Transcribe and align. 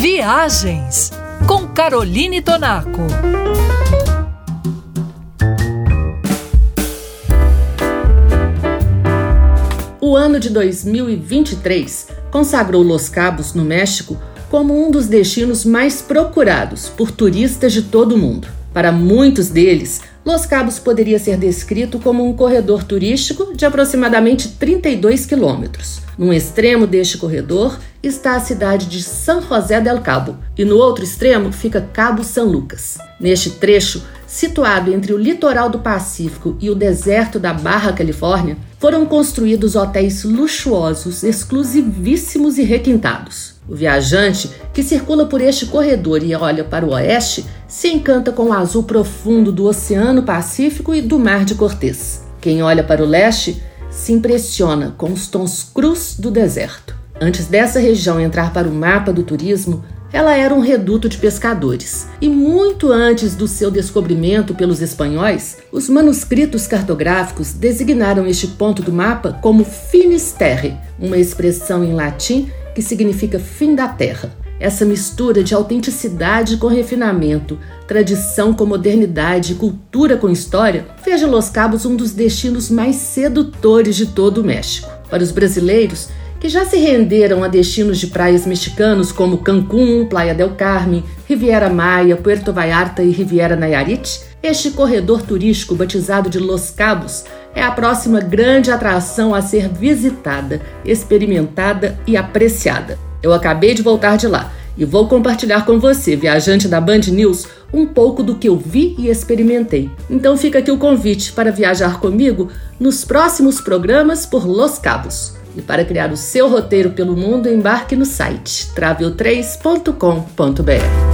Viagens 0.00 1.10
com 1.46 1.68
Caroline 1.68 2.40
Tonaco. 2.40 3.02
O 10.00 10.16
ano 10.16 10.40
de 10.40 10.48
2023 10.48 12.08
consagrou 12.30 12.82
Los 12.82 13.10
Cabos, 13.10 13.52
no 13.52 13.62
México, 13.62 14.16
como 14.48 14.72
um 14.74 14.90
dos 14.90 15.06
destinos 15.06 15.66
mais 15.66 16.00
procurados 16.00 16.88
por 16.88 17.10
turistas 17.10 17.70
de 17.74 17.82
todo 17.82 18.14
o 18.14 18.18
mundo. 18.18 18.48
Para 18.72 18.92
muitos 18.92 19.48
deles, 19.48 20.00
Los 20.24 20.46
Cabos 20.46 20.78
poderia 20.78 21.18
ser 21.18 21.36
descrito 21.36 21.98
como 21.98 22.24
um 22.24 22.32
corredor 22.34 22.84
turístico 22.84 23.52
de 23.54 23.64
aproximadamente 23.64 24.48
32 24.50 25.26
quilômetros. 25.26 26.00
Num 26.16 26.32
extremo 26.32 26.86
deste 26.86 27.18
corredor 27.18 27.78
está 28.02 28.36
a 28.36 28.40
cidade 28.40 28.86
de 28.86 29.02
San 29.02 29.40
José 29.40 29.80
del 29.80 30.00
Cabo 30.00 30.36
e 30.56 30.64
no 30.64 30.76
outro 30.76 31.02
extremo 31.02 31.50
fica 31.50 31.80
Cabo 31.80 32.22
San 32.22 32.44
Lucas. 32.44 32.98
Neste 33.18 33.50
trecho, 33.50 34.04
situado 34.26 34.92
entre 34.92 35.12
o 35.12 35.18
litoral 35.18 35.68
do 35.68 35.80
Pacífico 35.80 36.56
e 36.60 36.70
o 36.70 36.74
deserto 36.74 37.40
da 37.40 37.52
Barra 37.52 37.92
Califórnia, 37.92 38.56
foram 38.78 39.04
construídos 39.06 39.74
hotéis 39.74 40.22
luxuosos, 40.22 41.24
exclusivíssimos 41.24 42.56
e 42.56 42.62
requintados. 42.62 43.49
O 43.68 43.74
viajante 43.74 44.50
que 44.72 44.82
circula 44.82 45.26
por 45.26 45.40
este 45.40 45.66
corredor 45.66 46.22
e 46.22 46.34
olha 46.34 46.64
para 46.64 46.84
o 46.84 46.90
oeste 46.90 47.44
se 47.68 47.88
encanta 47.88 48.32
com 48.32 48.46
o 48.46 48.52
azul 48.52 48.82
profundo 48.82 49.52
do 49.52 49.64
Oceano 49.64 50.22
Pacífico 50.22 50.94
e 50.94 51.00
do 51.00 51.18
Mar 51.18 51.44
de 51.44 51.54
Cortês. 51.54 52.24
Quem 52.40 52.62
olha 52.62 52.82
para 52.82 53.02
o 53.02 53.06
leste 53.06 53.62
se 53.90 54.12
impressiona 54.12 54.94
com 54.96 55.12
os 55.12 55.28
tons 55.28 55.70
crus 55.74 56.16
do 56.18 56.30
deserto. 56.30 56.96
Antes 57.20 57.46
dessa 57.46 57.78
região 57.78 58.18
entrar 58.18 58.52
para 58.52 58.66
o 58.68 58.72
mapa 58.72 59.12
do 59.12 59.22
turismo, 59.22 59.84
ela 60.12 60.36
era 60.36 60.54
um 60.54 60.60
reduto 60.60 61.08
de 61.08 61.18
pescadores. 61.18 62.08
E 62.20 62.28
muito 62.28 62.90
antes 62.90 63.34
do 63.34 63.46
seu 63.46 63.70
descobrimento 63.70 64.54
pelos 64.54 64.80
espanhóis, 64.80 65.58
os 65.70 65.88
manuscritos 65.88 66.66
cartográficos 66.66 67.52
designaram 67.52 68.26
este 68.26 68.48
ponto 68.48 68.82
do 68.82 68.92
mapa 68.92 69.38
como 69.40 69.64
Finisterre, 69.64 70.76
uma 70.98 71.18
expressão 71.18 71.84
em 71.84 71.92
latim 71.92 72.50
que 72.74 72.82
significa 72.82 73.38
fim 73.38 73.74
da 73.74 73.88
terra. 73.88 74.30
Essa 74.60 74.84
mistura 74.84 75.42
de 75.42 75.54
autenticidade 75.54 76.58
com 76.58 76.66
refinamento, 76.66 77.58
tradição 77.88 78.52
com 78.52 78.66
modernidade 78.66 79.54
cultura 79.54 80.18
com 80.18 80.28
história 80.28 80.86
fez 81.02 81.20
de 81.20 81.26
Los 81.26 81.48
Cabos 81.48 81.86
um 81.86 81.96
dos 81.96 82.12
destinos 82.12 82.70
mais 82.70 82.96
sedutores 82.96 83.96
de 83.96 84.06
todo 84.06 84.42
o 84.42 84.44
México. 84.44 84.90
Para 85.08 85.22
os 85.22 85.32
brasileiros, 85.32 86.10
que 86.38 86.48
já 86.48 86.64
se 86.64 86.76
renderam 86.76 87.42
a 87.42 87.48
destinos 87.48 87.98
de 87.98 88.06
praias 88.06 88.46
mexicanos 88.46 89.12
como 89.12 89.38
Cancún, 89.38 90.06
Playa 90.08 90.34
del 90.34 90.50
Carmen, 90.50 91.04
Riviera 91.26 91.68
Maya, 91.68 92.16
Puerto 92.16 92.52
Vallarta 92.52 93.02
e 93.02 93.10
Riviera 93.10 93.56
Nayarit, 93.56 94.20
este 94.42 94.70
corredor 94.70 95.22
turístico 95.22 95.74
batizado 95.74 96.30
de 96.30 96.38
Los 96.38 96.70
Cabos 96.70 97.24
é 97.54 97.62
a 97.62 97.70
próxima 97.70 98.20
grande 98.20 98.70
atração 98.70 99.34
a 99.34 99.42
ser 99.42 99.68
visitada, 99.68 100.60
experimentada 100.84 101.98
e 102.06 102.16
apreciada. 102.16 102.98
Eu 103.22 103.32
acabei 103.32 103.74
de 103.74 103.82
voltar 103.82 104.16
de 104.16 104.26
lá 104.26 104.52
e 104.76 104.84
vou 104.84 105.08
compartilhar 105.08 105.66
com 105.66 105.78
você, 105.78 106.16
viajante 106.16 106.66
da 106.66 106.80
Band 106.80 107.00
News, 107.08 107.46
um 107.72 107.86
pouco 107.86 108.22
do 108.22 108.36
que 108.36 108.48
eu 108.48 108.56
vi 108.56 108.94
e 108.98 109.08
experimentei. 109.08 109.90
Então 110.08 110.36
fica 110.36 110.60
aqui 110.60 110.70
o 110.70 110.78
convite 110.78 111.32
para 111.32 111.52
viajar 111.52 112.00
comigo 112.00 112.48
nos 112.78 113.04
próximos 113.04 113.60
programas 113.60 114.24
por 114.24 114.46
Los 114.46 114.78
Cabos. 114.78 115.34
E 115.56 115.62
para 115.62 115.84
criar 115.84 116.12
o 116.12 116.16
seu 116.16 116.48
roteiro 116.48 116.90
pelo 116.90 117.16
mundo, 117.16 117.48
embarque 117.48 117.96
no 117.96 118.06
site 118.06 118.70
travel3.com.br. 118.74 121.09